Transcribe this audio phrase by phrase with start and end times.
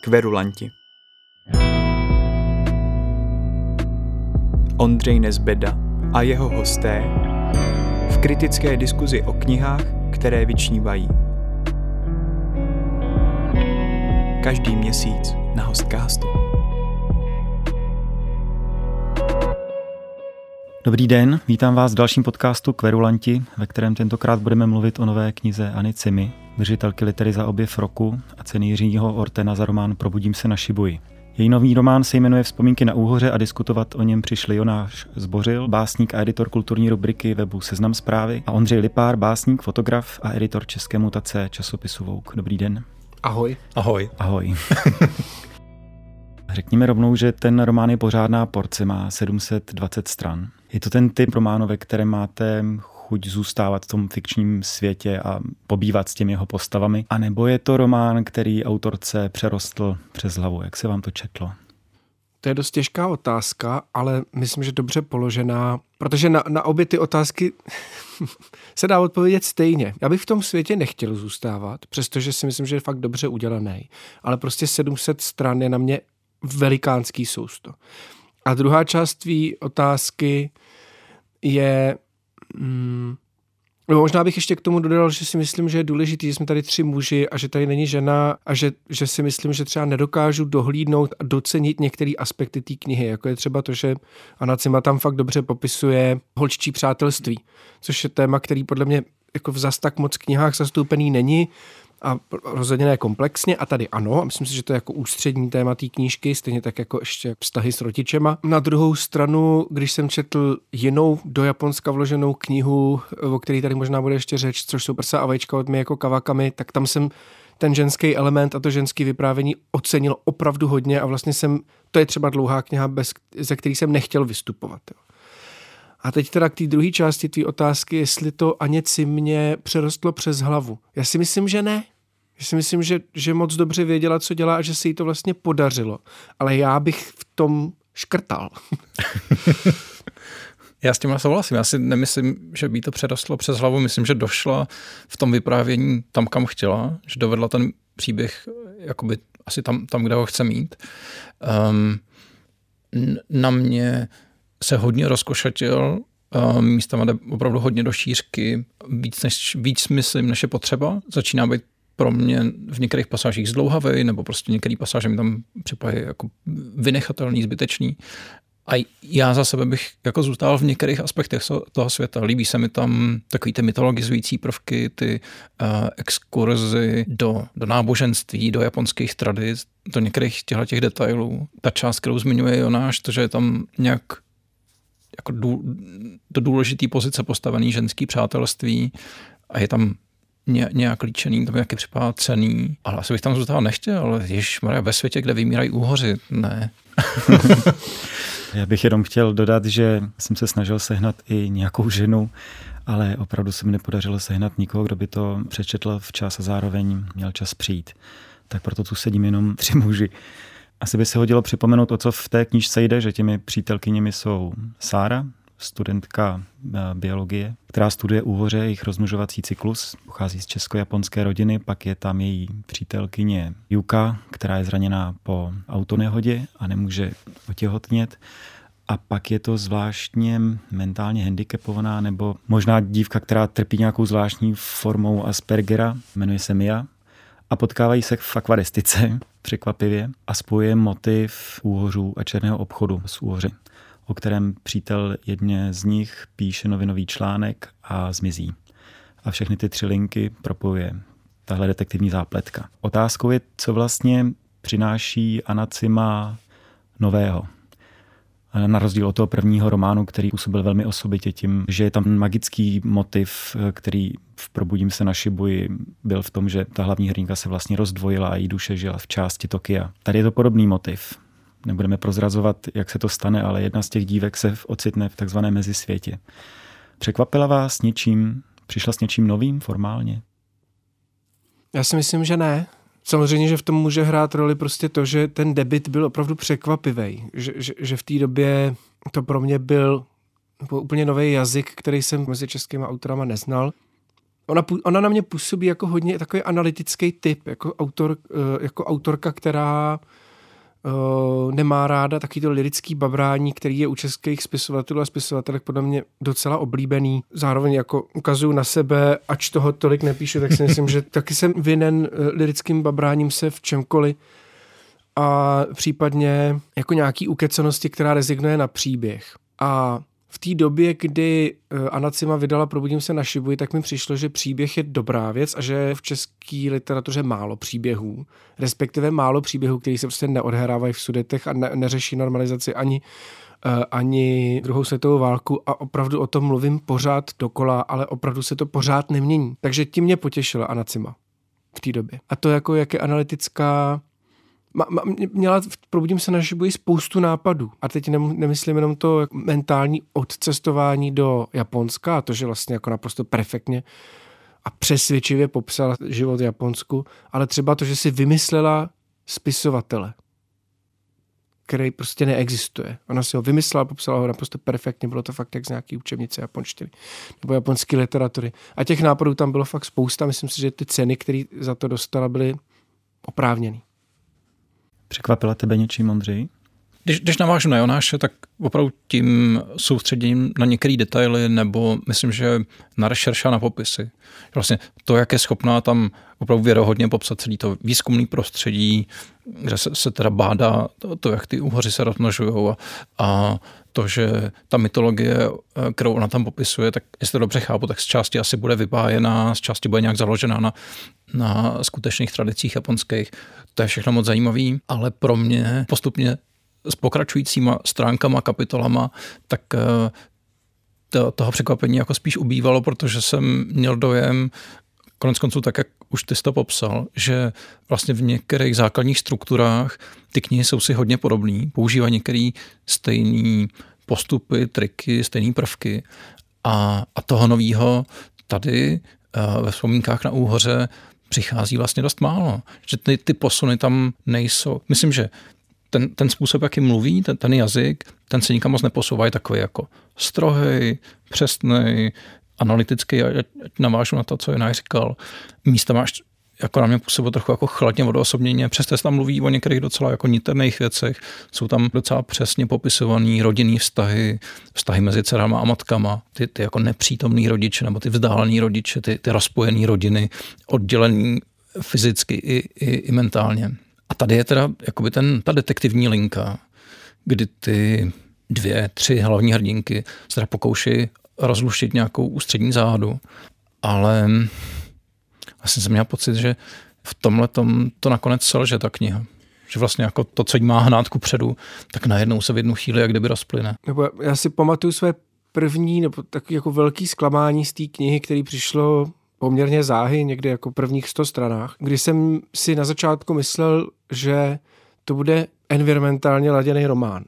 [0.00, 0.70] Kverulanti.
[4.76, 5.78] Ondřej Nezbeda
[6.12, 7.02] a jeho hosté
[8.10, 11.08] v kritické diskuzi o knihách, které vyčnívají.
[14.42, 16.26] Každý měsíc na Hostcastu.
[20.84, 25.32] Dobrý den, vítám vás v dalším podcastu Kverulanti, ve kterém tentokrát budeme mluvit o nové
[25.32, 30.34] knize Ani Cimi, držitelky litery za objev roku a ceny Jiřího Ortena za román Probudím
[30.34, 30.98] se na Šibuji.
[31.38, 35.68] Její nový román se jmenuje Vzpomínky na úhoře a diskutovat o něm přišli Jonáš Zbořil,
[35.68, 40.66] básník a editor kulturní rubriky webu Seznam zprávy a Ondřej Lipár, básník, fotograf a editor
[40.66, 42.32] české mutace časopisu Vouk.
[42.36, 42.84] Dobrý den.
[43.22, 43.56] Ahoj.
[43.74, 44.10] Ahoj.
[44.18, 44.54] Ahoj.
[46.52, 50.48] Řekněme rovnou, že ten román je pořádná porce, má 720 stran.
[50.72, 52.64] Je to ten typ románu, ve kterém máte
[53.10, 57.04] chuť zůstávat v tom fikčním světě a pobývat s těmi jeho postavami?
[57.10, 60.62] A nebo je to román, který autorce přerostl přes hlavu?
[60.62, 61.52] Jak se vám to četlo?
[62.40, 66.98] To je dost těžká otázka, ale myslím, že dobře položená, protože na, na obě ty
[66.98, 67.52] otázky
[68.78, 69.94] se dá odpovědět stejně.
[70.02, 73.88] Já bych v tom světě nechtěl zůstávat, přestože si myslím, že je fakt dobře udělaný.
[74.22, 76.00] Ale prostě 700 stran je na mě
[76.42, 77.72] velikánský sousto.
[78.44, 80.50] A druhá část tvý otázky
[81.42, 81.98] je,
[82.54, 83.16] mm,
[83.90, 86.46] No, možná bych ještě k tomu dodal, že si myslím, že je důležité, že jsme
[86.46, 89.84] tady tři muži a že tady není žena a že, že si myslím, že třeba
[89.84, 93.94] nedokážu dohlídnout a docenit některé aspekty té knihy, jako je třeba to, že
[94.38, 97.40] Anna Cima tam fakt dobře popisuje holčí přátelství,
[97.80, 99.02] což je téma, který podle mě
[99.34, 101.48] jako v zas tak moc knihách zastoupený není
[102.02, 105.50] a rozhodně ne komplexně a tady ano, a myslím si, že to je jako ústřední
[105.50, 108.38] téma té knížky, stejně tak jako ještě vztahy s rodičema.
[108.44, 114.02] Na druhou stranu, když jsem četl jinou do Japonska vloženou knihu, o které tady možná
[114.02, 117.08] bude ještě řeč, což jsou prsa a vajíčka od mě jako kavakami, tak tam jsem
[117.58, 122.06] ten ženský element a to ženský vyprávění ocenil opravdu hodně a vlastně jsem, to je
[122.06, 124.82] třeba dlouhá kniha, bez, ze který jsem nechtěl vystupovat.
[124.90, 125.09] Jo.
[126.02, 130.40] A teď teda k té druhé části tvé otázky, jestli to Aněci mě přerostlo přes
[130.40, 130.78] hlavu.
[130.96, 131.84] Já si myslím, že ne.
[132.38, 135.04] Já si myslím, že, že moc dobře věděla, co dělá a že se jí to
[135.04, 135.98] vlastně podařilo.
[136.38, 138.50] Ale já bych v tom škrtal.
[140.82, 141.56] Já s tím souhlasím.
[141.56, 143.80] Já si nemyslím, že by to přerostlo přes hlavu.
[143.80, 144.68] Myslím, že došla
[145.08, 150.14] v tom vyprávění tam, kam chtěla, že dovedla ten příběh jakoby asi tam, tam kde
[150.14, 150.76] ho chce mít.
[151.70, 152.00] Um,
[153.30, 154.08] na mě
[154.64, 155.98] se hodně rozkošatil,
[156.60, 161.00] místama jde opravdu hodně do šířky, víc, než, víc myslím, než je potřeba.
[161.12, 161.62] Začíná být
[161.96, 166.28] pro mě v některých pasážích zdlouhavý, nebo prostě některé pasáže mi tam připadají jako
[166.76, 167.96] vynechatelný, zbytečný.
[168.72, 171.42] A já za sebe bych jako zůstal v některých aspektech
[171.72, 172.24] toho světa.
[172.24, 175.20] Líbí se mi tam takový ty mytologizující prvky, ty
[175.62, 181.48] uh, exkurzy do, do náboženství, do japonských tradic, do některých těchto těch detailů.
[181.60, 184.02] Ta část, kterou zmiňuje Jonáš, to, že je tam nějak
[185.20, 185.62] jako dů,
[186.30, 188.92] do důležitý pozice postavený ženský přátelství
[189.50, 189.94] a je tam
[190.46, 194.24] ně, nějak líčený, to mi jaký připadá cený, ale asi bych tam zůstal nechtěl, ale
[194.26, 196.70] jež ve světě, kde vymírají úhoři, ne.
[198.54, 202.30] Já bych jenom chtěl dodat, že jsem se snažil sehnat i nějakou ženu,
[202.86, 207.32] ale opravdu se mi nepodařilo sehnat nikoho, kdo by to přečetl včas a zároveň měl
[207.32, 207.90] čas přijít.
[208.48, 210.10] Tak proto tu sedím jenom tři muži.
[210.80, 214.52] Asi by se hodilo připomenout, o co v té knížce jde, že těmi přítelkyněmi jsou
[214.78, 215.26] Sára,
[215.58, 216.42] studentka
[216.74, 222.20] eh, biologie, která studuje úhoře, jejich rozmnožovací cyklus, pochází z česko-japonské rodiny, pak je tam
[222.20, 227.12] její přítelkyně Yuka, která je zraněná po autonehodě a nemůže
[227.48, 228.18] otěhotnět.
[228.88, 235.26] A pak je to zvláštně mentálně handicapovaná nebo možná dívka, která trpí nějakou zvláštní formou
[235.26, 236.86] Aspergera, jmenuje se Mia.
[237.50, 243.50] A potkávají se v akvaristice, překvapivě, a spojuje motiv úhořů a černého obchodu s úhoři
[244.10, 248.54] o kterém přítel jedně z nich píše novinový článek a zmizí.
[249.24, 251.00] A všechny ty tři linky propojuje
[251.44, 252.68] tahle detektivní zápletka.
[252.80, 254.26] Otázkou je, co vlastně
[254.60, 256.36] přináší Anacima
[257.00, 257.46] nového.
[258.66, 262.80] Na rozdíl od toho prvního románu, který působil velmi osobitě tím, že je tam magický
[262.84, 265.68] motiv, který v Probudím se na Šibuji
[266.04, 269.06] byl v tom, že ta hlavní hrdinka se vlastně rozdvojila a její duše žila v
[269.06, 269.90] části Tokia.
[270.02, 271.18] Tady je to podobný motiv
[271.66, 275.54] nebudeme prozrazovat, jak se to stane, ale jedna z těch dívek se ocitne v takzvaném
[275.54, 276.18] mezisvětě.
[276.98, 278.42] Překvapila vás něčím?
[278.66, 280.22] Přišla s něčím novým formálně?
[281.74, 282.66] Já si myslím, že ne.
[283.04, 287.24] Samozřejmě, že v tom může hrát roli prostě to, že ten debit byl opravdu překvapivý.
[287.34, 288.74] Že, že, že v té době
[289.10, 290.04] to pro mě byl
[290.70, 293.72] úplně nový jazyk, který jsem mezi českými autorama neznal.
[294.46, 299.32] ona, ona na mě působí jako hodně takový analytický typ, jako, autor, eh, jako autorka,
[299.32, 300.00] která
[300.84, 305.82] uh, nemá ráda taky to lirický babrání, který je u českých spisovatelů a spisovatelek podle
[305.82, 307.22] mě docela oblíbený.
[307.32, 311.52] Zároveň jako ukazuju na sebe, ač toho tolik nepíšu, tak si myslím, že taky jsem
[311.56, 314.16] vinen uh, lirickým babráním se v čemkoliv
[315.16, 319.36] a případně jako nějaký ukecanosti, která rezignuje na příběh.
[319.60, 320.00] A
[320.30, 324.28] v té době, kdy eh, Anacima vydala Probudím se na Šibuji, tak mi přišlo, že
[324.28, 328.26] příběh je dobrá věc a že v české literatuře málo příběhů,
[328.58, 333.00] respektive málo příběhů, které se prostě neodhrávají v sudetech a ne, neřeší normalizaci ani
[333.66, 338.56] eh, ani druhou světovou válku a opravdu o tom mluvím pořád dokola, ale opravdu se
[338.56, 339.54] to pořád nemění.
[339.60, 341.16] Takže tím mě potěšila Anacima
[341.76, 342.20] v té době.
[342.28, 344.00] A to jako, jak je analytická,
[344.74, 345.02] ma, ma,
[345.32, 347.70] měla, probudím se na Šibuji spoustu nápadů.
[347.82, 353.24] A teď nemyslím jenom to mentální odcestování do Japonska a to, že vlastně jako naprosto
[353.24, 353.82] perfektně
[354.64, 358.90] a přesvědčivě popsala život v Japonsku, ale třeba to, že si vymyslela
[359.26, 360.14] spisovatele,
[361.66, 362.98] který prostě neexistuje.
[363.08, 366.40] Ona si ho vymyslela, popsala ho naprosto perfektně, bylo to fakt jak z nějaký učebnice
[366.40, 366.90] japonštiny
[367.42, 368.52] nebo japonské literatury.
[368.76, 371.88] A těch nápadů tam bylo fakt spousta, myslím si, že ty ceny, které za to
[371.88, 372.54] dostala, byly
[373.26, 373.80] oprávněné.
[375.10, 376.48] Překvapila tebe něčím, Ondřej?
[377.10, 382.60] Když, když navážu na Jonáše, tak opravdu tím soustředěním na některé detaily, nebo myslím, že
[382.96, 384.10] na rešerša na popisy.
[384.54, 389.06] Vlastně to, jak je schopná tam opravdu věrohodně popsat celý to výzkumný prostředí,
[389.44, 392.76] kde se, se teda bádá to, to, jak ty úhoři se rozmnožují a,
[393.18, 393.58] a
[393.92, 395.36] to, že ta mytologie,
[395.94, 399.54] kterou ona tam popisuje, tak jestli to dobře chápu, tak z části asi bude vypájená,
[399.54, 400.74] z části bude nějak založená na,
[401.34, 403.30] na skutečných tradicích japonských.
[403.74, 406.36] To je všechno moc zajímavý, ale pro mě postupně
[406.88, 409.10] s pokračujícíma stránkama, kapitolama,
[409.48, 410.10] tak eh,
[411.10, 414.50] to, toho překvapení jako spíš ubývalo, protože jsem měl dojem,
[415.18, 417.52] konec konců tak, jak už ty jsi to popsal, že
[417.88, 419.98] vlastně v některých základních strukturách
[420.32, 422.50] ty knihy jsou si hodně podobné, používají některé
[422.86, 423.66] stejné
[424.06, 426.02] postupy, triky, stejné prvky
[426.64, 428.06] a, a toho nového
[428.46, 429.00] tady
[429.36, 430.88] uh, ve vzpomínkách na úhoře
[431.28, 432.62] přichází vlastně dost málo.
[432.86, 434.80] Že ty, ty posuny tam nejsou.
[434.88, 435.30] Myslím, že
[435.90, 439.60] ten, ten způsob, jaký mluví, ten, ten jazyk, ten se nikam moc neposouvá, je takový
[439.60, 440.98] jako strohej,
[441.30, 442.12] přesný,
[442.58, 443.46] analytický, ať
[443.78, 445.16] navážu na to, co Jonáš říkal.
[445.64, 446.12] Místa máš
[446.62, 450.10] jako na mě působilo trochu jako chladně vodoosobněně, přesto se tam mluví o některých docela
[450.10, 451.20] jako niterných věcech,
[451.52, 454.40] jsou tam docela přesně popisovaný rodinný vztahy,
[454.74, 459.18] vztahy mezi dcerama a matkama, ty, ty jako nepřítomný rodiče nebo ty vzdálený rodiče, ty,
[459.18, 460.30] ty rozpojený rodiny,
[460.66, 461.38] oddělený
[461.80, 463.70] fyzicky i, i, i mentálně.
[464.10, 466.58] A tady je teda jakoby ten, ta detektivní linka,
[467.24, 468.12] kdy ty
[468.50, 471.08] dvě, tři hlavní hrdinky se teda pokouší
[471.38, 473.20] rozluštit nějakou ústřední záhadu,
[473.82, 474.28] ale
[475.58, 476.56] vlastně jsem měl pocit, že
[477.02, 477.48] v tomhle
[478.00, 479.24] to nakonec selže ta kniha.
[479.68, 481.56] Že vlastně jako to, co jí má hnát ku předu,
[481.92, 483.76] tak najednou se v jednu chvíli jak kdyby rozplyne.
[483.86, 485.14] Nebo já si pamatuju své
[485.52, 489.10] první nebo takový jako velký zklamání z té knihy, který přišlo
[489.40, 494.58] poměrně záhy, někde jako prvních 100 stranách, kdy jsem si na začátku myslel, že
[495.04, 497.24] to bude environmentálně laděný román.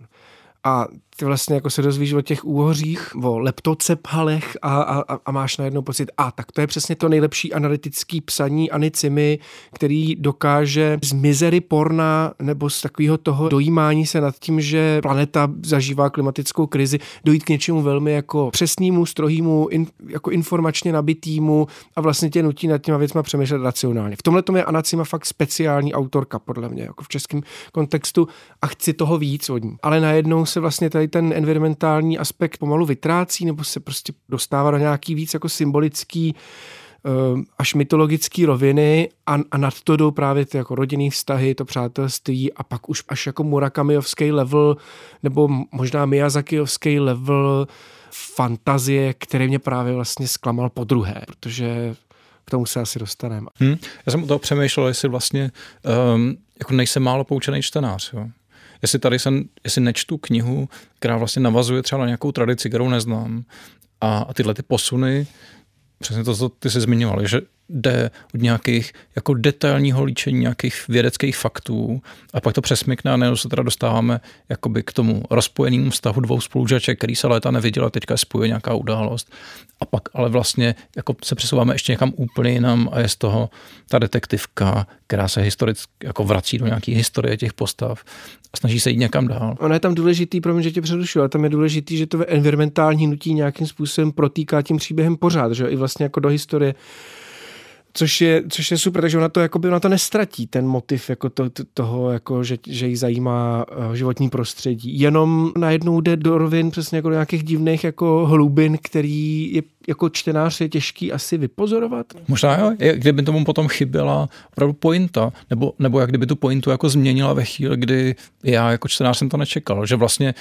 [0.65, 0.87] A
[1.17, 5.83] ty vlastně jako se dozvíš o těch úhořích, o leptocephalech a, a, a máš najednou
[5.83, 9.39] pocit, a tak to je přesně to nejlepší analytický psaní Ani Cimy,
[9.75, 15.51] který dokáže z mizery porna nebo z takového toho dojímání se nad tím, že planeta
[15.63, 22.01] zažívá klimatickou krizi, dojít k něčemu velmi jako přesnému, strohýmu, in, jako informačně nabitýmu a
[22.01, 24.17] vlastně tě nutí nad těma věcma přemýšlet racionálně.
[24.17, 28.29] V tomhle tom je Anacima fakt speciální autorka, podle mě, jako v českém kontextu
[28.63, 29.77] a chci toho víc od ní.
[29.83, 34.79] Ale najednou se vlastně tady ten environmentální aspekt pomalu vytrácí nebo se prostě dostává do
[34.79, 36.35] nějaký víc jako symbolický
[37.07, 37.11] eh,
[37.59, 42.53] až mytologický roviny a, a nad to jdou právě ty jako rodinný vztahy, to přátelství
[42.53, 44.77] a pak už až jako Murakamiovský level
[45.23, 47.67] nebo možná Miyazakijovský level
[48.11, 51.95] fantazie, který mě právě vlastně zklamal po druhé, protože
[52.45, 53.47] k tomu se asi dostaneme.
[53.55, 53.77] Hmm.
[54.07, 55.51] Já jsem o toho přemýšlel, jestli vlastně
[56.15, 58.13] um, jako nejsem málo poučený čtenář.
[58.13, 58.29] Jo?
[58.83, 63.45] Jestli tady jsem, jestli nečtu knihu, která vlastně navazuje třeba na nějakou tradici, kterou neznám
[64.01, 65.27] a, a tyhle ty posuny,
[65.99, 67.41] přesně to, co ty jsi zmiňoval, že
[67.73, 72.03] jde od nějakých jako detailního líčení nějakých vědeckých faktů
[72.35, 76.41] a pak to přesmykne a najednou se teda dostáváme jakoby k tomu rozpojenému vztahu dvou
[76.41, 79.33] spolužaček, který se léta neviděl a teďka spojuje nějaká událost.
[79.81, 83.51] A pak ale vlastně jako se přesouváme ještě někam úplně jinam a je z toho
[83.89, 88.05] ta detektivka, která se historicky jako vrací do nějaké historie těch postav
[88.55, 89.57] a snaží se jít někam dál.
[89.59, 92.31] Ono je tam důležitý, pro mě, že tě přerušuju, ale tam je důležitý, že to
[92.31, 96.75] environmentální hnutí nějakým způsobem protýká tím příběhem pořád, že i vlastně jako do historie
[97.95, 101.31] což je, což je super, takže ona to, jakoby, ona to nestratí, ten motiv jako
[101.31, 105.01] to, to, toho, jako, že, že jí zajímá uh, životní prostředí.
[105.01, 110.09] Jenom najednou jde do rovin přesně jako do nějakých divných jako hlubin, který je jako
[110.09, 112.07] čtenář je těžký asi vypozorovat.
[112.29, 116.89] Možná jo, kdyby tomu potom chyběla opravdu pointa, nebo, nebo jak kdyby tu pointu jako
[116.89, 120.35] změnila ve chvíli, kdy já jako čtenář jsem to nečekal, že vlastně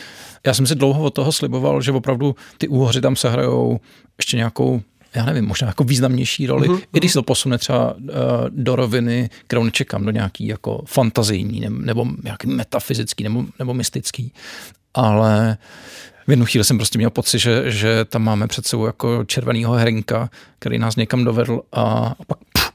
[0.45, 3.79] já jsem si dlouho od toho sliboval, že opravdu ty úhoři tam se hrajou
[4.17, 4.81] ještě nějakou
[5.15, 6.81] já nevím, možná jako významnější roli, uh-huh.
[6.93, 8.01] i když se to posune třeba uh,
[8.49, 14.33] do roviny, kterou nečekám, do nějaký jako fantazijní nebo, nebo nějaký metafyzický nebo, nebo mystický.
[14.93, 15.57] Ale
[16.27, 19.73] v jednu chvíli jsem prostě měl pocit, že, že tam máme před sebou jako červenýho
[19.73, 21.81] herinka, který nás někam dovedl a,
[22.19, 22.71] a pak pff,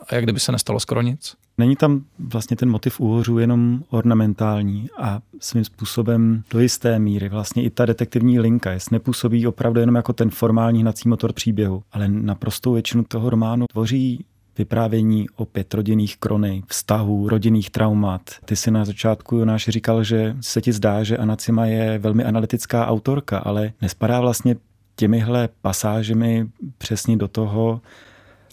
[0.00, 1.34] a jak kdyby se nestalo skoro nic.
[1.58, 7.62] Není tam vlastně ten motiv úhořů jenom ornamentální a svým způsobem do jisté míry vlastně
[7.62, 12.08] i ta detektivní linka jest nepůsobí opravdu jenom jako ten formální hnací motor příběhu, ale
[12.08, 14.24] naprostou většinu toho románu tvoří
[14.58, 18.20] vyprávění o pět rodinných krony, vztahů, rodinných traumat.
[18.44, 22.86] Ty si na začátku Jonáš říkal, že se ti zdá, že Anacima je velmi analytická
[22.86, 24.56] autorka, ale nespadá vlastně
[24.96, 26.46] těmihle pasážemi
[26.78, 27.80] přesně do toho,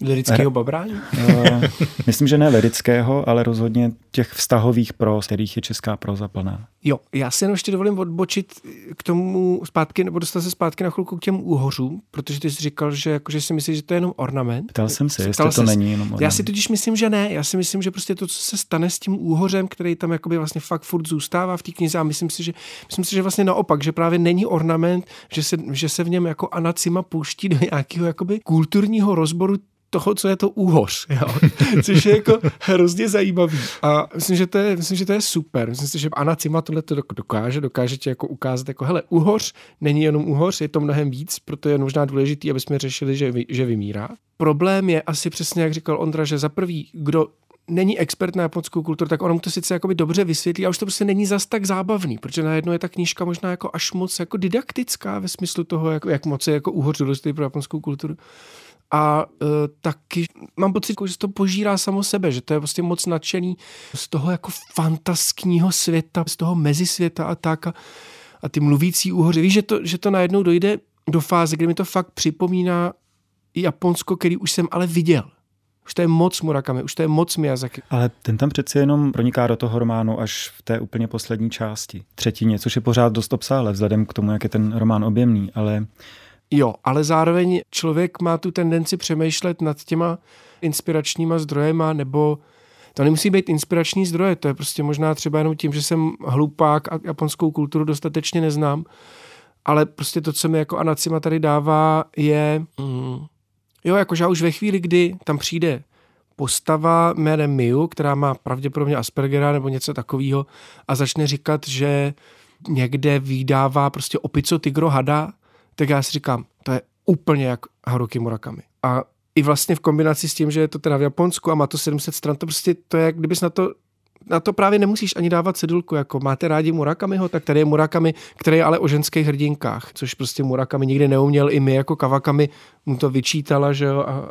[0.02, 0.92] Lirického babrání?
[0.92, 1.64] Uh,
[2.06, 6.66] myslím, že ne lirického, ale rozhodně těch vztahových pros, kterých je česká proza plná.
[6.84, 8.52] Jo, já si jenom ještě dovolím odbočit
[8.96, 12.62] k tomu zpátky, nebo dostat se zpátky na chvilku k těm úhořům, protože ty jsi
[12.62, 14.72] říkal, že, jako, že si myslíš, že to je jenom ornament.
[14.72, 16.22] Ptal jsem se, jestli to není jenom ornament.
[16.22, 17.32] Já si totiž myslím, že ne.
[17.32, 20.38] Já si myslím, že prostě to, co se stane s tím úhořem, který tam jakoby
[20.38, 22.52] vlastně fakt furt zůstává v té knize a myslím si, že,
[22.86, 26.26] myslím si, že vlastně naopak, že právě není ornament, že se, že se v něm
[26.26, 29.56] jako anacima pouští do nějakého jakoby kulturního rozboru
[29.92, 31.50] toho, co je to úhoř, jo?
[31.82, 33.58] což je jako hrozně zajímavý.
[33.82, 35.68] A myslím, že to je, myslím, že to je super.
[35.68, 39.52] Myslím si, že Anna Cima tohle to dokáže, dokáže ti jako ukázat, jako hele, úhoř
[39.80, 43.32] není jenom úhoř, je to mnohem víc, proto je možná důležitý, aby jsme řešili, že,
[43.48, 44.08] že vymírá.
[44.36, 47.26] Problém je asi přesně, jak říkal Ondra, že za prvý, kdo
[47.70, 50.78] není expert na japonskou kulturu, tak ono mu to sice jakoby dobře vysvětlí, a už
[50.78, 54.20] to prostě není zas tak zábavný, protože najednou je ta knížka možná jako až moc
[54.20, 58.16] jako didaktická ve smyslu toho, jak, jak moc je jako úhoř důležitý pro japonskou kulturu
[58.92, 59.48] a uh,
[59.80, 63.56] taky mám pocit, že to požírá samo sebe, že to je prostě moc nadšený
[63.94, 67.74] z toho jako fantaskního světa, z toho mezisvěta a tak a,
[68.42, 69.40] a ty mluvící úhoře.
[69.40, 70.78] Víš, že to, že to najednou dojde
[71.10, 72.92] do fáze, kdy mi to fakt připomíná
[73.54, 75.30] Japonsko, který už jsem ale viděl.
[75.86, 77.82] Už to je moc Murakami, už to je moc Miyazaki.
[77.90, 82.04] Ale ten tam přeci jenom proniká do toho románu až v té úplně poslední části,
[82.14, 85.86] třetině, což je pořád dost obsáhle vzhledem k tomu, jak je ten román objemný, ale
[86.54, 90.18] Jo, ale zároveň člověk má tu tendenci přemýšlet nad těma
[90.60, 92.38] inspiračníma zdrojema, nebo
[92.94, 96.92] to nemusí být inspirační zdroje, to je prostě možná třeba jenom tím, že jsem hlupák
[96.92, 98.84] a japonskou kulturu dostatečně neznám,
[99.64, 103.26] ale prostě to, co mi jako Anacima tady dává, je, mm,
[103.84, 105.82] jo, jakože už ve chvíli, kdy tam přijde
[106.36, 110.46] postava jménem Miu, která má pravděpodobně Aspergera nebo něco takového
[110.88, 112.14] a začne říkat, že
[112.68, 115.32] někde vydává prostě opico, tygro, hada,
[115.74, 118.62] tak já si říkám, to je úplně jak Haruki Murakami.
[118.82, 121.66] A i vlastně v kombinaci s tím, že je to teda v Japonsku a má
[121.66, 123.72] to 700 stran, to prostě to je, jak kdybys na to
[124.30, 128.14] na to právě nemusíš ani dávat cedulku, jako máte rádi Murakamiho, tak tady je Murakami,
[128.36, 132.48] který je ale o ženských hrdinkách, což prostě Murakami nikdy neuměl, i my jako Kavakami
[132.86, 134.30] mu to vyčítala, že jo, a, a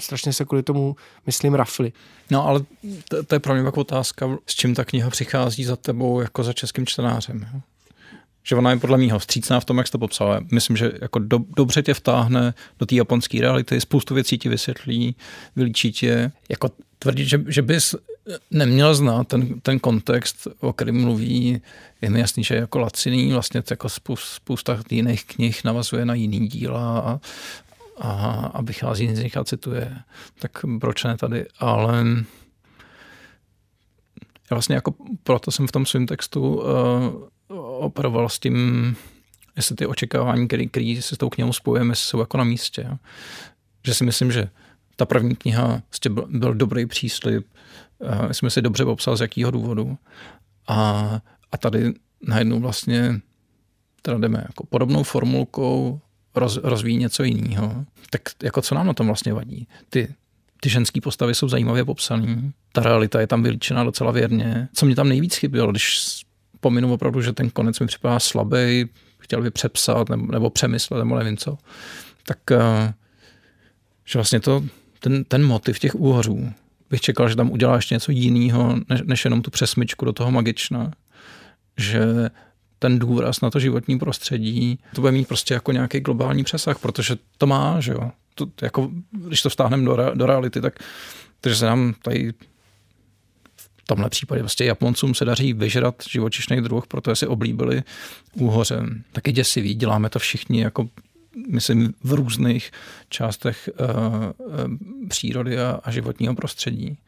[0.00, 1.92] strašně se kvůli tomu, myslím, rafli.
[2.30, 2.60] No ale
[3.08, 6.42] to, to je pro mě jako otázka, s čím ta kniha přichází za tebou jako
[6.42, 7.46] za českým čtenářem.
[7.54, 7.60] Jo?
[8.44, 10.40] Že ona je podle mého vstřícná v tom, jak jsi to popsal.
[10.52, 15.16] Myslím, že jako do, dobře tě vtáhne do té japonské reality, spoustu věcí ti vysvětlí,
[15.56, 16.32] vylíčí tě.
[16.48, 17.94] Jako tvrdit, že, že bys
[18.50, 21.60] neměl znát ten, ten kontext, o kterém mluví,
[22.02, 26.48] je mi jasný, že je jako laciný, vlastně jako spousta jiných knih navazuje na jiný
[26.48, 27.20] díla a,
[28.00, 28.10] a,
[28.54, 29.96] a vychází z nich a cituje,
[30.38, 32.04] tak proč ne tady, ale
[34.50, 36.64] já vlastně jako proto jsem v tom svém textu uh,
[37.84, 38.96] operoval s tím,
[39.56, 42.86] jestli ty očekávání, které, které se s tou knihou spojujeme, jsou jako na místě.
[42.88, 42.96] Jo.
[43.86, 44.48] Že si myslím, že
[44.96, 47.46] ta první kniha byl, byl dobrý příslip,
[47.98, 49.98] uh, jsme si dobře popsal, z jakého důvodu.
[50.68, 51.20] A,
[51.52, 51.94] a tady
[52.26, 53.20] najednou vlastně
[54.02, 56.00] teda jdeme jako podobnou formulkou
[56.34, 57.84] roz, rozvíjí něco jiného.
[58.10, 59.68] Tak jako co nám na tom vlastně vadí?
[59.90, 60.14] Ty,
[60.60, 64.68] ty ženské postavy jsou zajímavě popsané, ta realita je tam vylíčená docela věrně.
[64.74, 65.98] Co mě tam nejvíc chybělo, když
[66.64, 71.18] pominu opravdu, že ten konec mi připadá slabý, chtěl by přepsat nebo, nebo přemyslet, nebo
[71.18, 71.58] nevím co,
[72.26, 72.94] tak eh,
[74.04, 74.64] že vlastně to,
[75.00, 76.52] ten, ten motiv těch úhořů,
[76.90, 80.30] bych čekal, že tam udělá ještě něco jiného, než, než jenom tu přesmyčku do toho
[80.30, 80.90] magična.
[81.76, 82.00] Že
[82.78, 87.16] ten důraz na to životní prostředí, to bude mít prostě jako nějaký globální přesah, protože
[87.38, 88.10] to má, že jo.
[88.34, 90.78] To, jako, když to vstáhneme do, do reality, tak
[91.40, 92.32] takže se nám tady
[93.84, 97.82] v tomhle případě prostě Japoncům se daří vyžrat živočišný druh, protože si oblíbili
[98.34, 98.82] úhoře.
[99.12, 100.88] Taky děsivý, děláme to všichni jako
[101.48, 102.70] myslím, v různých
[103.08, 106.98] částech uh, uh, přírody a, a životního prostředí.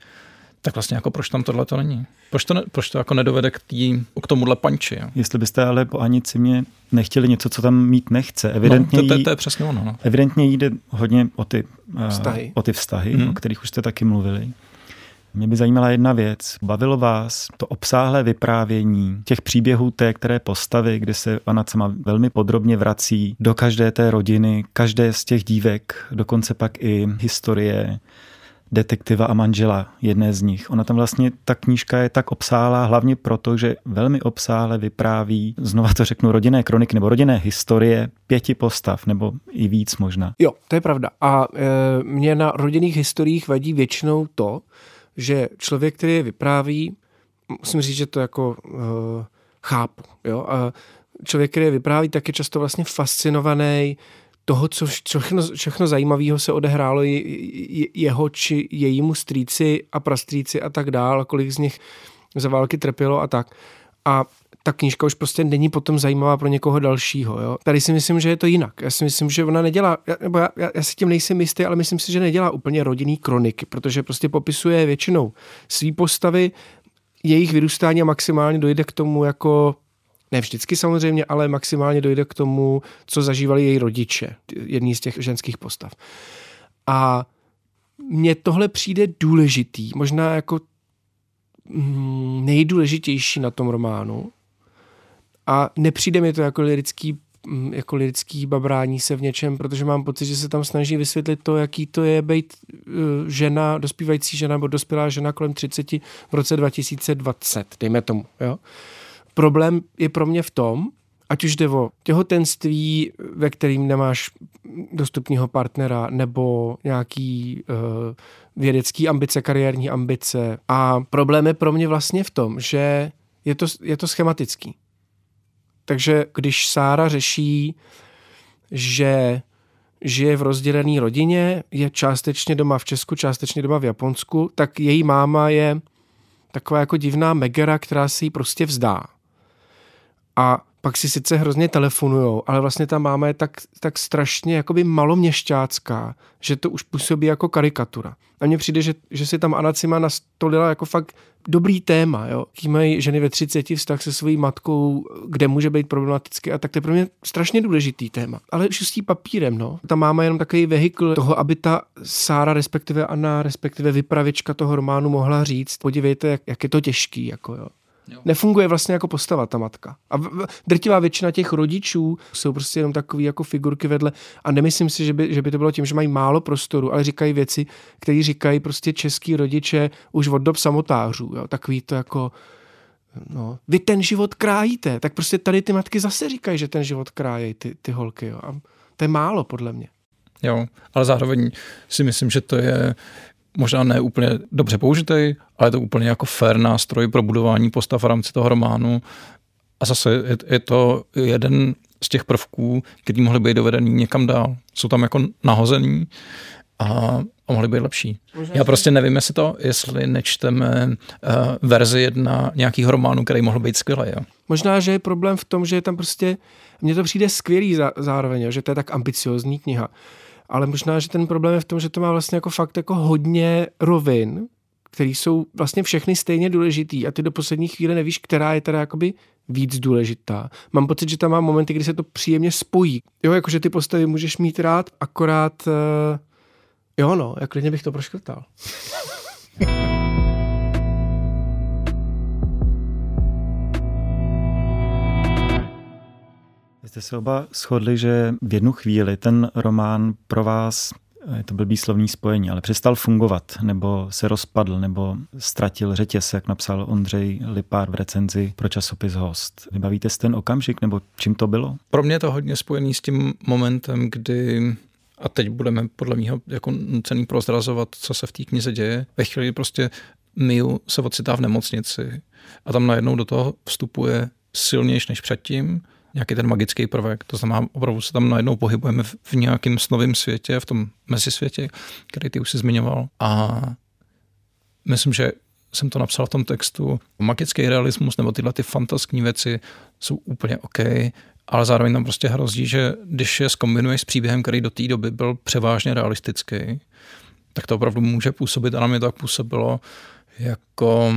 [0.63, 2.07] Tak vlastně jako proč tam tohle to není?
[2.31, 4.99] Proč to, ne, proč to jako nedovede k, tý, k tomuhle panči?
[5.01, 5.09] Jo?
[5.15, 8.53] Jestli byste ale po Anici mě nechtěli něco, co tam mít nechce.
[8.53, 9.85] Evidentně no, to, to, to je přesně ono.
[9.85, 9.97] No.
[10.03, 11.65] Evidentně jde hodně o ty
[12.09, 13.29] vztahy, uh, o, ty vztahy hmm.
[13.29, 14.49] o kterých už jste taky mluvili.
[15.37, 16.57] Mě by zajímala jedna věc.
[16.63, 22.31] Bavilo vás to obsáhlé vyprávění těch příběhů té, které postavy, kde se Anna sama velmi
[22.31, 28.01] podrobně vrací do každé té rodiny, každé z těch dívek, dokonce pak i historie
[28.73, 30.71] detektiva a manžela jedné z nich.
[30.71, 35.95] Ona tam vlastně, ta knížka je tak obsáhlá hlavně proto, že velmi obsáhle vypráví, znova
[35.97, 40.35] to řeknu, rodinné kroniky nebo rodinné historie pěti postav, nebo i víc možná.
[40.39, 41.11] Jo, to je pravda.
[41.21, 44.61] A e, mě na rodinných historiích vadí většinou to,
[45.17, 46.97] že člověk, který je vypráví,
[47.61, 48.81] musím říct, že to jako uh,
[49.63, 50.73] chápu, jo, a
[51.25, 53.97] člověk, který je vypráví, tak je často vlastně fascinovaný
[54.45, 57.01] toho, co všechno, všechno zajímavého se odehrálo
[57.95, 61.79] jeho či jejímu strýci a prastrýci a tak dál, kolik z nich
[62.35, 63.55] za války trpělo a tak.
[64.05, 64.25] A
[64.67, 67.41] ta knížka už prostě není potom zajímavá pro někoho dalšího.
[67.41, 67.57] Jo?
[67.65, 68.81] Tady si myslím, že je to jinak.
[68.81, 71.77] Já si myslím, že ona nedělá, nebo já, já, já si tím nejsem jistý, ale
[71.77, 75.33] myslím si, že nedělá úplně rodinný kroniky, protože prostě popisuje většinou
[75.69, 76.51] svý postavy,
[77.25, 79.77] jejich vyrůstání a maximálně dojde k tomu jako
[80.33, 85.17] ne vždycky samozřejmě, ale maximálně dojde k tomu, co zažívali její rodiče, jedný z těch
[85.19, 85.93] ženských postav.
[86.87, 87.27] A
[88.11, 90.61] mně tohle přijde důležitý, možná jako
[91.69, 94.33] mm, nejdůležitější na tom románu,
[95.47, 100.05] a nepřijde mi to jako lirický mm, jako lirický babrání se v něčem, protože mám
[100.05, 102.55] pocit, že se tam snaží vysvětlit to, jaký to je být
[102.87, 102.93] uh,
[103.29, 106.01] žena, dospívající žena nebo dospělá žena kolem 30 v
[106.33, 108.25] roce 2020, dejme tomu.
[108.41, 108.59] Jo?
[109.35, 110.89] Problém je pro mě v tom,
[111.29, 114.31] ať už jde o těhotenství, ve kterým nemáš
[114.93, 118.15] dostupního partnera, nebo nějaký uh,
[118.57, 120.59] vědecký ambice, kariérní ambice.
[120.69, 123.13] A problém je pro mě vlastně v tom, že
[123.45, 124.75] je to, je to schematický.
[125.87, 127.75] Takže když Sára řeší,
[128.71, 129.43] že
[130.01, 135.03] žije v rozdělené rodině, je částečně doma v Česku, částečně doma v Japonsku, tak její
[135.03, 135.81] máma je
[136.53, 139.03] taková jako divná megera, která si ji prostě vzdá.
[140.37, 144.85] A pak si sice hrozně telefonujou, ale vlastně ta máma je tak, tak strašně jakoby
[144.85, 148.17] maloměšťácká, že to už působí jako karikatura.
[148.41, 151.17] A mně přijde, že, že si tam Anacima nastolila jako fakt
[151.49, 152.47] dobrý téma, jo.
[152.53, 156.71] Ký mají ženy ve 30 vztah se svojí matkou, kde může být problematický a tak
[156.71, 158.41] to je pro mě strašně důležitý téma.
[158.51, 159.81] Ale šustí papírem, no.
[159.87, 164.77] Ta máma je jenom takový vehikl toho, aby ta Sára, respektive Anna, respektive vypravička toho
[164.77, 167.69] románu mohla říct, podívejte, jak, jak je to těžký, jako jo.
[168.09, 168.21] Jo.
[168.25, 169.97] Nefunguje vlastně jako postava ta matka.
[170.11, 170.17] A
[170.67, 174.13] drtivá většina těch rodičů jsou prostě jenom takové jako figurky vedle
[174.45, 177.05] a nemyslím si, že by, že by to bylo tím, že mají málo prostoru, ale
[177.05, 177.67] říkají věci,
[178.01, 181.33] které říkají prostě český rodiče už od dob samotářů.
[181.37, 181.49] Jo?
[181.49, 182.33] Takový to jako
[183.31, 187.11] no, vy ten život krájíte, tak prostě tady ty matky zase říkají, že ten život
[187.11, 188.27] krájejí ty, ty holky.
[188.27, 188.41] Jo?
[188.43, 188.61] A
[188.97, 189.89] to je málo podle mě.
[190.43, 191.51] Jo, ale zároveň
[191.89, 192.95] si myslím, že to je
[193.57, 198.03] možná ne úplně dobře použitý, ale je to úplně jako fair nástroj pro budování postav
[198.03, 199.03] v rámci toho románu.
[199.81, 204.57] A zase je, je to jeden z těch prvků, který mohly být dovedený někam dál.
[204.75, 206.07] Jsou tam jako nahozený
[206.79, 206.85] a,
[207.49, 208.19] a mohly být lepší.
[208.55, 213.77] Já prostě nevím, jestli to, jestli nečteme uh, verzi jedna nějakého románu, který mohl být
[213.77, 214.03] skvělý.
[214.07, 214.23] Jo.
[214.49, 216.37] Možná, že je problém v tom, že je tam prostě,
[216.83, 219.89] mně to přijde skvělý za, zároveň, jo, že to je tak ambiciozní kniha
[220.49, 222.95] ale možná, že ten problém je v tom, že to má vlastně jako fakt jako
[222.95, 224.49] hodně rovin,
[224.91, 228.81] který jsou vlastně všechny stejně důležitý a ty do poslední chvíle nevíš, která je teda
[228.81, 229.15] jakoby
[229.49, 230.51] víc důležitá.
[230.73, 233.03] Mám pocit, že tam má momenty, kdy se to příjemně spojí.
[233.23, 235.73] Jo, jakože ty postavy můžeš mít rád, akorát uh,
[236.97, 238.45] jo no, jak klidně bych to proškrtal.
[246.87, 250.93] Jste se oba shodli, že v jednu chvíli ten román pro vás
[251.37, 256.49] je to blbý slovní spojení, ale přestal fungovat, nebo se rozpadl, nebo ztratil řetěz, jak
[256.49, 259.69] napsal Ondřej Lipár v recenzi pro časopis Host.
[259.73, 261.77] Vybavíte si ten okamžik, nebo čím to bylo?
[261.91, 264.61] Pro mě je to hodně spojený s tím momentem, kdy
[265.19, 269.07] a teď budeme podle mě jako nucený prozrazovat, co se v té knize děje.
[269.17, 269.91] Ve chvíli prostě
[270.37, 272.23] Miu se ocitá v nemocnici
[272.65, 275.83] a tam najednou do toho vstupuje silnější než předtím,
[276.17, 277.25] nějaký ten magický prvek.
[277.25, 281.69] To znamená, opravdu se tam najednou pohybujeme v, nějakém snovém světě, v tom mezisvětě,
[282.07, 283.09] který ty už si zmiňoval.
[283.21, 283.61] A
[284.85, 285.33] myslím, že
[285.73, 287.01] jsem to napsal v tom textu.
[287.19, 289.61] Magický realismus nebo tyhle ty fantaskní věci
[290.01, 290.79] jsou úplně OK,
[291.49, 295.11] ale zároveň tam prostě hrozí, že když je zkombinuješ s příběhem, který do té doby
[295.11, 296.81] byl převážně realistický,
[297.53, 299.81] tak to opravdu může působit a na mě to tak působilo
[300.39, 301.15] jako,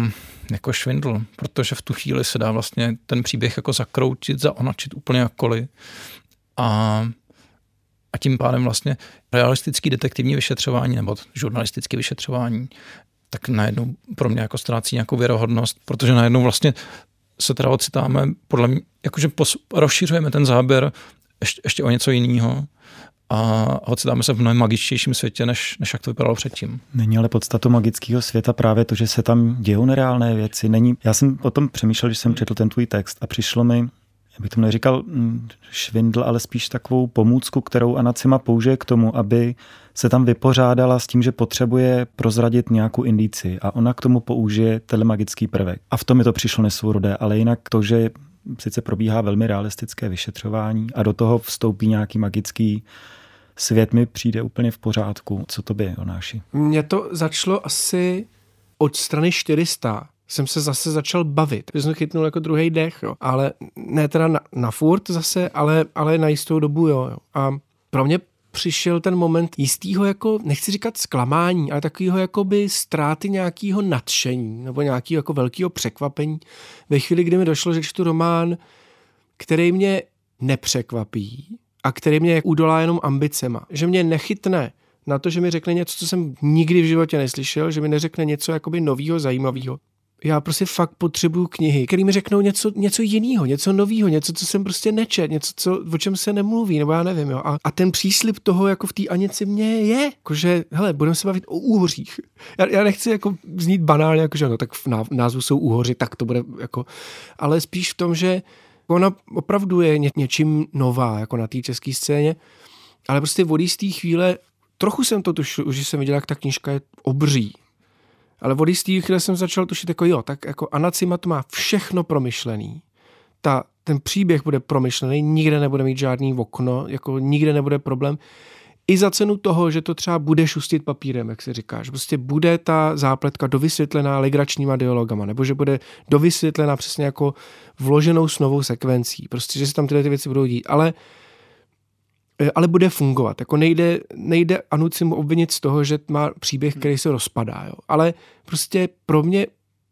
[0.52, 5.20] jako švindl, protože v tu chvíli se dá vlastně ten příběh jako zakroutit, zaonačit úplně
[5.20, 5.70] jakkoliv.
[6.58, 7.08] A,
[8.14, 8.98] a tím pádem vlastně
[9.34, 12.70] realistický detektivní vyšetřování nebo žurnalistické vyšetřování
[13.30, 16.74] tak najednou pro mě jako ztrácí nějakou věrohodnost, protože najednou vlastně
[17.42, 20.92] se teda ocitáme, podle mě, jakože pos, rozšiřujeme ten záběr
[21.42, 22.68] ještě, ještě o něco jiného
[23.30, 26.80] a ocitáme se v mnohem magičtějším světě, než, než jak to vypadalo předtím.
[26.94, 30.70] Není ale podstatou magického světa právě to, že se tam dějou nereálné věci.
[30.70, 33.78] Není, já jsem o tom přemýšlel, když jsem četl ten tvůj text a přišlo mi,
[34.40, 39.18] já bych tomu neříkal mm, švindl, ale spíš takovou pomůcku, kterou Anacima použije k tomu,
[39.18, 39.56] aby
[39.94, 44.80] se tam vypořádala s tím, že potřebuje prozradit nějakou indici a ona k tomu použije
[44.80, 45.82] telemagický prvek.
[45.92, 48.10] A v tom mi to přišlo nesourodé, ale jinak to, že
[48.60, 52.84] sice probíhá velmi realistické vyšetřování a do toho vstoupí nějaký magický
[53.56, 55.46] svět mi přijde úplně v pořádku.
[55.48, 56.42] Co to by, Jonáši?
[56.54, 58.28] Mně to začalo asi
[58.78, 61.72] od strany 400 jsem se zase začal bavit.
[61.76, 63.16] Jsem chytnul jako druhý dech, jo.
[63.22, 67.08] ale ne teda na, na furt zase, ale, ale na jistou dobu, jo.
[67.12, 67.18] jo.
[67.34, 67.52] A
[67.90, 68.20] pro mě
[68.52, 74.82] přišel ten moment jistého jako, nechci říkat zklamání, ale takového jakoby ztráty nějakého nadšení nebo
[74.82, 76.40] nějakého jako velkého překvapení
[76.90, 78.58] ve chvíli, kdy mi došlo, že čtu román,
[79.38, 80.02] který mě
[80.42, 83.66] nepřekvapí a který mě udolá jenom ambicema.
[83.70, 84.72] Že mě nechytne
[85.08, 88.26] na to, že mi řekne něco, co jsem nikdy v životě neslyšel, že mi neřekne
[88.26, 89.80] něco jakoby nového, zajímavého,
[90.24, 94.46] já prostě fakt potřebuju knihy, které mi řeknou něco, něco jiného, něco nového, něco, co
[94.46, 97.30] jsem prostě nečet, něco, co, o čem se nemluví, nebo já nevím.
[97.30, 97.42] Jo.
[97.46, 101.28] A, a ten příslip toho jako v té Anici mě je, jakože, hele, budeme se
[101.28, 102.20] bavit o úhořích.
[102.60, 106.26] Já, já nechci jako znít banálně, jakože no, tak v názvu jsou úhoři, tak to
[106.26, 106.86] bude jako,
[107.40, 108.42] ale spíš v tom, že
[108.88, 112.36] ona opravdu je ně, něčím nová, jako na té české scéně,
[113.08, 114.38] ale prostě od jisté chvíle,
[114.78, 117.54] trochu jsem to tušil, že jsem viděl, jak ta knižka je obří,
[118.42, 122.04] ale od jistý chvíle jsem začal tušit, jako jo, tak jako Anacima to má všechno
[122.04, 122.82] promyšlený.
[123.42, 128.18] Ta, ten příběh bude promyšlený, nikde nebude mít žádný okno, jako nikde nebude problém.
[128.88, 132.18] I za cenu toho, že to třeba bude šustit papírem, jak se říká, že prostě
[132.18, 137.34] bude ta zápletka dovysvětlená legračníma dialogama, nebo že bude dovysvětlená přesně jako
[137.80, 140.68] vloženou snovou sekvencí, prostě, že se tam tyhle ty věci budou dít.
[140.70, 140.94] Ale
[142.56, 143.40] ale bude fungovat.
[143.40, 147.64] Jako nejde, nejde Anucimu obvinit z toho, že má příběh, který se rozpadá.
[147.68, 147.74] Jo.
[147.88, 148.14] Ale
[148.46, 149.48] prostě pro mě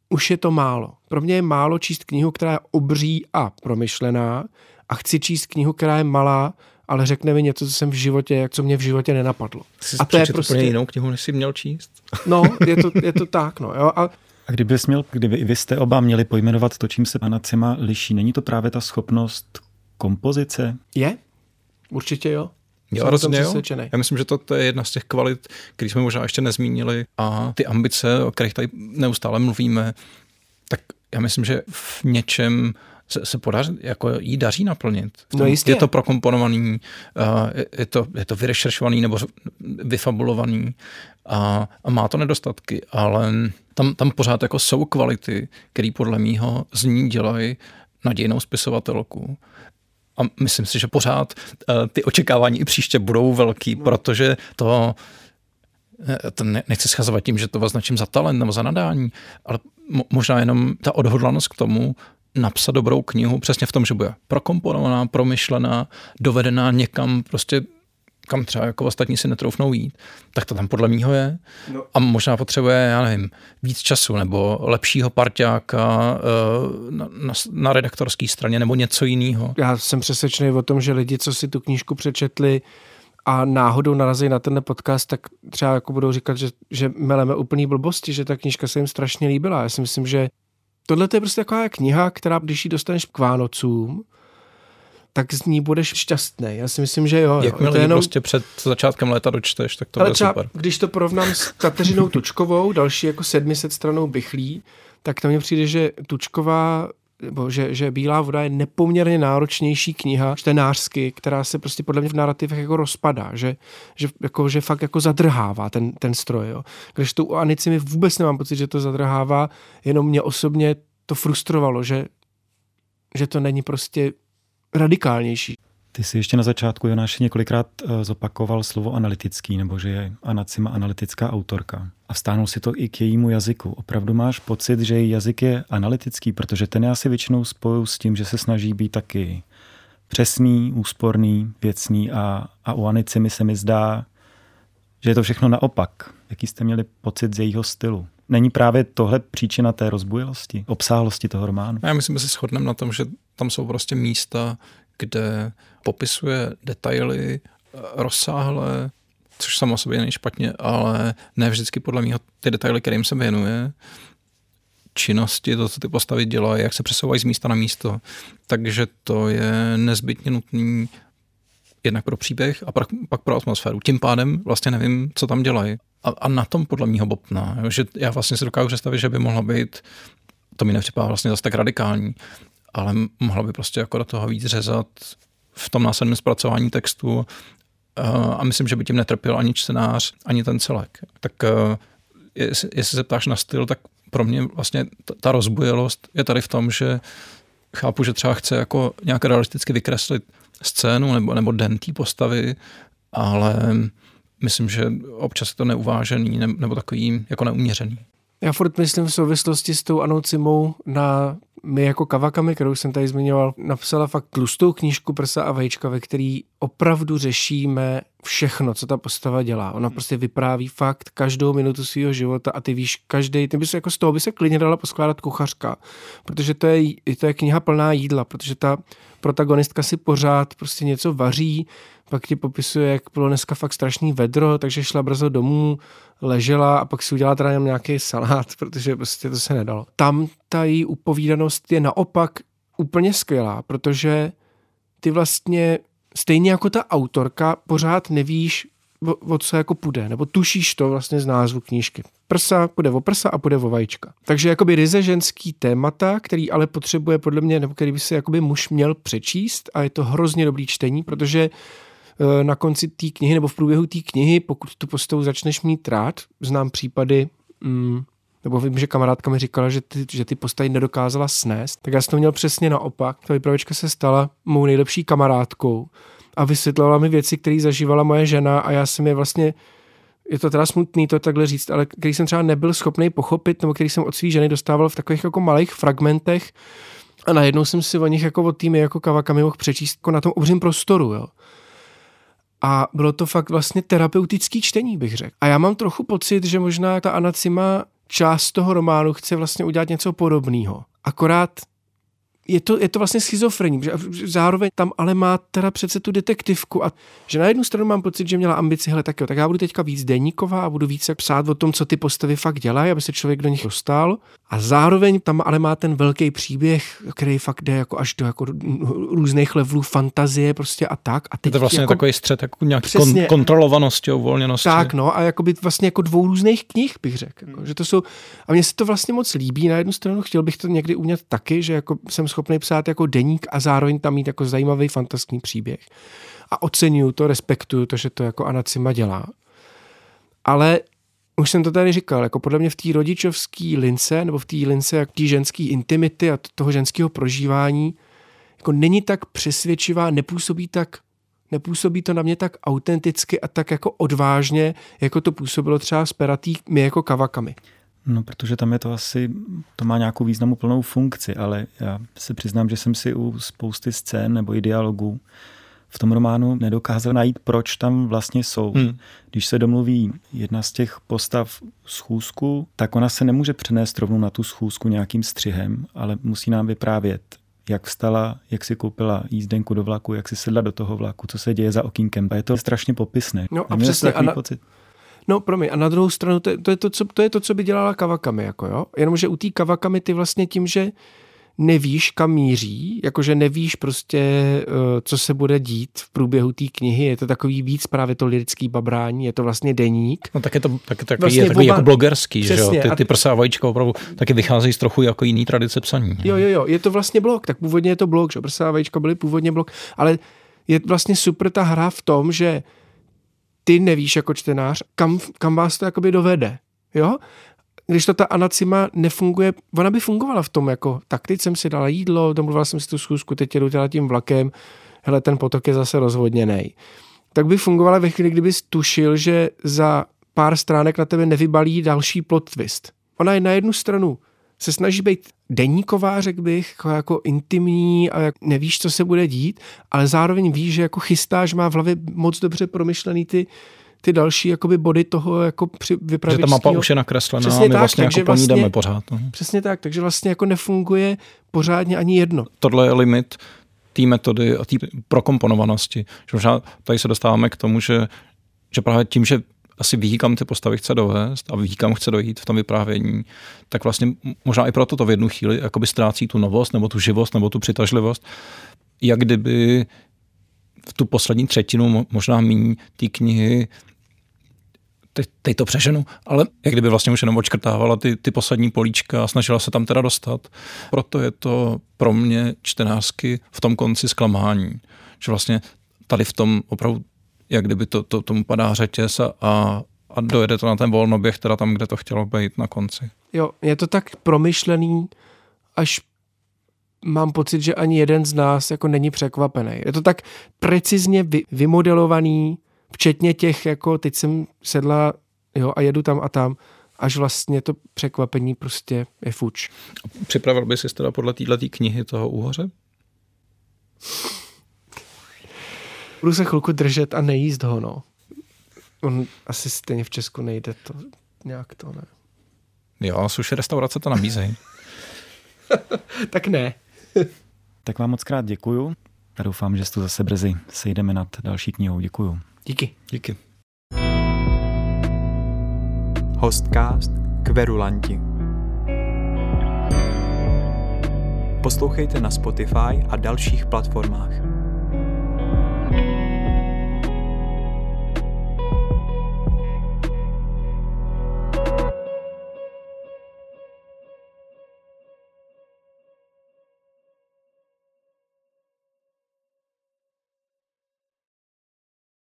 [0.09, 0.93] už je to málo.
[1.09, 4.45] Pro mě je málo číst knihu, která je obří a promyšlená
[4.89, 6.53] a chci číst knihu, která je malá,
[6.87, 9.61] ale řekne mi něco, co jsem v životě, jak co mě v životě nenapadlo.
[9.81, 11.91] Jsi a to je prostě úplně jinou knihu, než jsi měl číst.
[12.25, 13.73] No, je to, je to tak, no.
[13.75, 13.91] Jo.
[13.95, 14.09] A
[14.47, 18.33] a kdyby měl, kdyby vy jste oba měli pojmenovat to, čím se Anacima liší, není
[18.33, 19.59] to právě ta schopnost
[19.97, 20.77] kompozice?
[20.95, 21.17] Je,
[21.89, 22.49] Určitě jo.
[22.91, 23.53] Jo, rozhodně jo.
[23.91, 27.05] Já myslím, že to, to je jedna z těch kvalit, které jsme možná ještě nezmínili
[27.17, 29.93] a ty ambice, o kterých tady neustále mluvíme,
[30.69, 30.79] tak
[31.13, 32.73] já myslím, že v něčem
[33.09, 35.17] se, se podaří, jako jí daří naplnit.
[35.33, 35.71] no jistě.
[35.71, 36.79] Je to prokomponovaný,
[37.77, 39.17] je to, je to vyrešeršovaný nebo
[39.83, 40.75] vyfabulovaný
[41.25, 43.33] a, a má to nedostatky, ale
[43.73, 47.57] tam, tam pořád jako jsou kvality, které podle mýho z ní dělají
[48.05, 49.37] nadějnou spisovatelku
[50.17, 53.83] a myslím si, že pořád eh, ty očekávání i příště budou velký, no.
[53.83, 54.95] protože to
[56.07, 59.11] eh, to nechci schazovat tím, že to označím za talent nebo za nadání,
[59.45, 59.59] ale
[60.13, 61.95] možná jenom ta odhodlanost k tomu
[62.35, 65.87] napsat dobrou knihu přesně v tom, že bude prokomponovaná, promyšlená,
[66.21, 67.61] dovedená někam prostě
[68.27, 69.97] kam třeba jako ostatní si netroufnou jít,
[70.33, 71.37] tak to tam podle mýho je.
[71.73, 71.83] No.
[71.93, 73.29] A možná potřebuje, já nevím,
[73.63, 79.53] víc času nebo lepšího parťáka uh, na, na, na redaktorské straně nebo něco jiného.
[79.57, 82.61] Já jsem přesvědčený o tom, že lidi, co si tu knížku přečetli,
[83.29, 87.67] a náhodou narazí na ten podcast, tak třeba jako budou říkat, že, že meleme úplný
[87.67, 89.63] blbosti, že ta knížka se jim strašně líbila.
[89.63, 90.29] Já si myslím, že
[90.85, 94.03] tohle je prostě taková kniha, která když ji dostaneš k Vánocům,
[95.17, 96.57] tak z ní budeš šťastný.
[96.57, 97.41] Já si myslím, že jo.
[97.43, 97.95] Jakmile to je jenom...
[97.95, 100.49] prostě před začátkem léta dočteš, tak to Ale bude třeba, super.
[100.53, 104.63] když to porovnám s Kateřinou Tučkovou, další jako 700 stranou bychlí,
[105.03, 106.89] tak to mně přijde, že Tučková
[107.21, 112.09] nebo že, že Bílá voda je nepoměrně náročnější kniha čtenářsky, která se prostě podle mě
[112.09, 113.55] v narrativech jako rozpadá, že,
[113.95, 116.47] že, jako, že fakt jako zadrhává ten, ten stroj.
[116.49, 116.63] Jo.
[116.95, 119.49] Když to u Anici mi vůbec nemám pocit, že to zadrhává,
[119.85, 120.75] jenom mě osobně
[121.05, 122.05] to frustrovalo, že,
[123.15, 124.11] že to není prostě
[124.75, 125.55] radikálnější.
[125.91, 130.69] Ty jsi ještě na začátku Jonáši několikrát eh, zopakoval slovo analytický, nebo že je Anacima
[130.69, 131.89] analytická autorka.
[132.09, 133.71] A vstánul si to i k jejímu jazyku.
[133.71, 137.97] Opravdu máš pocit, že její jazyk je analytický, protože ten já si většinou spoju s
[137.97, 139.43] tím, že se snaží být taky
[140.07, 144.05] přesný, úsporný, věcný a, a u Anicimy se mi zdá,
[145.03, 146.13] že je to všechno naopak.
[146.29, 148.07] Jaký jste měli pocit z jejího stylu?
[148.29, 151.79] Není právě tohle příčina té rozbujelosti, obsáhlosti toho románu?
[151.83, 153.05] Já myslím, že se shodneme na tom, že
[153.37, 154.57] tam jsou prostě místa,
[154.99, 155.51] kde
[155.83, 158.91] popisuje detaily eh, rozsáhlé,
[159.39, 163.71] což samo sobě není špatně, ale ne vždycky podle mě ty detaily, kterým se věnuje,
[164.93, 168.01] činnosti, to, co ty postavy dělají, jak se přesouvají z místa na místo.
[168.47, 170.89] Takže to je nezbytně nutný
[171.83, 173.79] jednak pro příběh a pak, pak pro atmosféru.
[173.85, 175.77] Tím pádem vlastně nevím, co tam dělají.
[176.03, 177.57] A, a na tom podle mého bobtná.
[177.69, 179.81] Že já vlastně si dokážu představit, že by mohla být,
[180.55, 182.15] to mi nepřipadá vlastně zase tak radikální,
[182.77, 184.87] ale mohla by prostě jako do toho víc řezat
[185.53, 187.25] v tom následném zpracování textu
[188.37, 190.97] a myslím, že by tím netrpěl ani čtenář, ani ten celek.
[191.19, 191.31] Tak
[192.35, 194.85] jestli, jestli se ptáš na styl, tak pro mě vlastně
[195.21, 196.99] ta rozbujelost je tady v tom, že
[197.77, 200.23] chápu, že třeba chce jako nějak realisticky vykreslit
[200.61, 202.55] scénu nebo, nebo den té postavy,
[203.11, 203.55] ale
[204.43, 207.97] myslím, že občas je to neuvážený nebo takový jako neuměřený.
[208.41, 212.91] Já furt myslím v souvislosti s tou Anou Cimou na my jako Kavakami, kterou jsem
[212.91, 218.87] tady zmiňoval, napsala fakt tlustou knížku Prsa a vajíčka, ve který opravdu řešíme všechno, co
[218.87, 219.71] ta postava dělá.
[219.71, 223.89] Ona prostě vypráví fakt každou minutu svého života a ty víš, každý, ty bys jako
[223.89, 225.75] z toho by se klidně dala poskládat kuchařka,
[226.25, 226.83] protože to je,
[227.19, 228.77] to je kniha plná jídla, protože ta
[229.21, 231.67] protagonistka si pořád prostě něco vaří,
[232.09, 235.79] pak ti popisuje, jak bylo dneska fakt strašný vedro, takže šla brzo domů,
[236.21, 239.85] ležela a pak si udělala teda nějaký salát, protože prostě to se nedalo.
[239.95, 242.31] Tam ta její upovídanost je naopak
[242.77, 244.31] úplně skvělá, protože
[244.99, 245.79] ty vlastně
[246.15, 248.67] stejně jako ta autorka pořád nevíš,
[249.07, 252.03] o, o co jako půjde, nebo tušíš to vlastně z názvu knížky.
[252.27, 254.13] Prsa, půjde o prsa a půjde o vajíčka.
[254.25, 258.41] Takže jakoby ryze ženský témata, který ale potřebuje podle mě, nebo který by si jakoby
[258.41, 261.49] muž měl přečíst a je to hrozně dobrý čtení, protože
[262.43, 266.21] na konci té knihy nebo v průběhu té knihy, pokud tu postavu začneš mít rád,
[266.41, 267.29] znám případy,
[267.61, 268.01] mm,
[268.43, 272.01] nebo vím, že kamarádka mi říkala, že ty, že ty postavy nedokázala snést, tak já
[272.01, 273.17] jsem to měl přesně naopak.
[273.27, 275.87] Ta vypravěčka se stala mou nejlepší kamarádkou
[276.37, 279.53] a vysvětlovala mi věci, které zažívala moje žena a já jsem je vlastně
[280.29, 283.73] je to teda smutný to takhle říct, ale který jsem třeba nebyl schopný pochopit, nebo
[283.73, 286.51] který jsem od své ženy dostával v takových jako malých fragmentech
[287.25, 290.21] a najednou jsem si o nich jako od týmy jako kavakami mohl přečíst jako na
[290.21, 291.27] tom obřím prostoru, jo.
[292.61, 295.35] A bylo to fakt vlastně terapeutický čtení, bych řekl.
[295.41, 299.89] A já mám trochu pocit, že možná ta Anacima část toho románu chce vlastně udělat
[299.89, 300.83] něco podobného.
[301.03, 301.49] Akorát
[302.47, 303.91] je to, je to vlastně schizofrení, že
[304.25, 306.91] zároveň tam ale má teda přece tu detektivku a
[307.27, 309.57] že na jednu stranu mám pocit, že měla ambici, hele tak jo, tak já budu
[309.57, 313.01] teďka víc deníková a budu více psát o tom, co ty postavy fakt dělají, aby
[313.01, 314.17] se člověk do nich dostal
[314.49, 318.45] a zároveň tam ale má ten velký příběh, který fakt jde jako až do jako
[319.11, 321.27] různých levelů fantazie prostě a tak.
[321.31, 324.69] A teď je to vlastně jako, takový střed jako nějaký kon, kontrolovanosti, uvolněnosti.
[324.69, 327.45] Tak no a jako by vlastně jako dvou různých knih bych řekl.
[327.47, 328.03] Jako, že to jsou,
[328.47, 331.21] a mně se to vlastně moc líbí, na jednu stranu chtěl bych to někdy umět
[331.29, 335.39] taky, že jako jsem schopný psát jako deník a zároveň tam mít jako zajímavý fantastický
[335.39, 335.79] příběh.
[336.51, 339.25] A oceňuju to, respektuju to, že to jako Anacima dělá.
[340.45, 340.79] Ale
[341.41, 344.55] už jsem to tady říkal, jako podle mě v té rodičovské lince, nebo v té
[344.55, 347.95] lince jak té ženské intimity a toho ženského prožívání,
[348.57, 350.97] jako není tak přesvědčivá, nepůsobí tak
[351.51, 356.13] nepůsobí to na mě tak autenticky a tak jako odvážně, jako to působilo třeba s
[356.13, 357.55] peratý my jako kavakami.
[358.05, 359.29] No, protože tam je to asi,
[359.75, 363.91] to má nějakou významu plnou funkci, ale já se přiznám, že jsem si u spousty
[363.91, 365.19] scén nebo i dialogů
[365.89, 368.71] v tom románu nedokázal najít, proč tam vlastně jsou.
[368.71, 368.97] Hmm.
[369.31, 374.29] Když se domluví jedna z těch postav schůzku, tak ona se nemůže přenést rovnou na
[374.29, 377.21] tu schůzku nějakým střihem, ale musí nám vyprávět,
[377.69, 381.37] jak vstala, jak si koupila jízdenku do vlaku, jak si sedla do toho vlaku, co
[381.37, 382.27] se děje za okýnkem.
[382.31, 383.47] A je to strašně popisné.
[383.51, 384.61] No a přesně, a na, pocit.
[385.27, 387.53] No, promiň, a na druhou stranu, to, to, je to, co, to je to, co
[387.53, 388.85] by dělala Kavakami, jako jo?
[388.97, 390.91] Jenomže u té Kavakami ty vlastně tím, že
[391.57, 394.65] nevíš, kam míří, jakože nevíš prostě, eh,
[395.03, 397.05] co se bude dít v průběhu té knihy.
[397.05, 400.29] Je to takový víc právě to lirický babrání, je to vlastně deník.
[400.33, 401.73] No tak je to tak, tak vlastně je takový oba...
[401.73, 402.81] jako blogerský, Přesně.
[402.81, 402.89] že jo?
[402.89, 406.17] Ty, ty prsa vajíčka opravdu taky vycházejí z trochu jako jiný tradice psaní.
[406.23, 408.99] Jo, jo, jo, je to vlastně blog, tak původně je to blog, že prsa vajíčka
[408.99, 410.19] byly původně blog, ale
[410.67, 412.63] je vlastně super ta hra v tom, že
[413.63, 416.57] ty nevíš jako čtenář, kam, kam vás to jakoby dovede.
[416.95, 417.17] Jo?
[417.87, 421.69] Když to ta anacima nefunguje, ona by fungovala v tom, jako tak teď jsem si
[421.69, 424.51] dala jídlo, domluvila jsem si tu schůzku, teď jedu teda tím vlakem,
[425.03, 426.73] hele, ten potok je zase rozvodněný.
[427.33, 432.21] Tak by fungovala ve chvíli, kdyby tušil, že za pár stránek na tebe nevybalí další
[432.21, 432.91] plot twist.
[433.17, 434.17] Ona je na jednu stranu
[434.59, 439.27] se snaží být deníková, řekl bych, jako, jako intimní a jak nevíš, co se bude
[439.27, 439.59] dít,
[439.91, 443.47] ale zároveň víš, že jako chystáš, má v hlavě moc dobře promyšlený ty
[444.01, 445.97] ty další jakoby body toho jako při
[446.31, 449.03] Že ta mapa už je nakreslená a my tak, vlastně jako po vlastně, jdeme pořád.
[449.11, 449.19] No.
[449.31, 451.17] Přesně tak, takže vlastně jako nefunguje
[451.51, 452.45] pořádně ani jedno.
[452.59, 453.35] Tohle je limit
[453.93, 454.75] té metody a té
[455.07, 456.05] prokomponovanosti.
[456.31, 458.07] Že možná tady se dostáváme k tomu, že,
[458.75, 459.41] že právě tím, že
[459.79, 463.25] asi ví, kam ty postavy chce dovést a ví, kam chce dojít v tom vyprávění,
[463.69, 464.07] tak vlastně
[464.45, 467.49] možná i proto to v jednu chvíli jakoby ztrácí tu novost nebo tu živost nebo
[467.49, 468.25] tu přitažlivost,
[469.01, 469.85] jak kdyby
[470.89, 473.67] v tu poslední třetinu, možná méně té knihy
[475.17, 479.23] teď, teď to přeženu, ale jak kdyby vlastně už jenom očkrtávala ty, ty poslední políčka
[479.23, 480.47] a snažila se tam teda dostat.
[480.89, 484.71] Proto je to pro mě čtenářsky v tom konci zklamání.
[485.19, 485.61] Že vlastně
[486.07, 487.01] tady v tom opravdu,
[487.49, 489.33] jak kdyby to, to tomu padá řetěz a,
[490.09, 493.09] a dojede to na ten volnoběh, teda tam, kde to chtělo být na konci.
[493.33, 495.07] Jo, je to tak promyšlený,
[495.75, 496.01] až
[497.05, 499.81] mám pocit, že ani jeden z nás jako není překvapený.
[499.85, 500.21] Je to tak
[500.59, 502.57] precizně vy, vymodelovaný,
[502.93, 505.13] včetně těch, jako teď jsem sedla
[505.55, 506.57] jo, a jedu tam a tam,
[506.99, 509.69] až vlastně to překvapení prostě je fuč.
[510.27, 512.69] Připravil bys si teda podle této knihy toho úhoře?
[516.21, 518.03] Budu se chvilku držet a nejíst ho, no.
[519.01, 520.93] On asi stejně v Česku nejde to
[521.45, 522.01] nějak to, ne.
[522.99, 524.55] Jo, suši restaurace to nabízejí.
[526.29, 526.73] tak ne.
[527.83, 528.93] tak vám moc krát děkuju
[529.37, 531.99] a doufám, že se tu zase brzy sejdeme nad další knihou.
[531.99, 532.39] Děkuju.
[532.65, 532.95] Díky.
[533.11, 533.35] Díky.
[536.39, 537.11] Hostcast
[537.43, 538.19] Kverulanti.
[541.63, 544.56] Poslouchejte na Spotify a dalších platformách.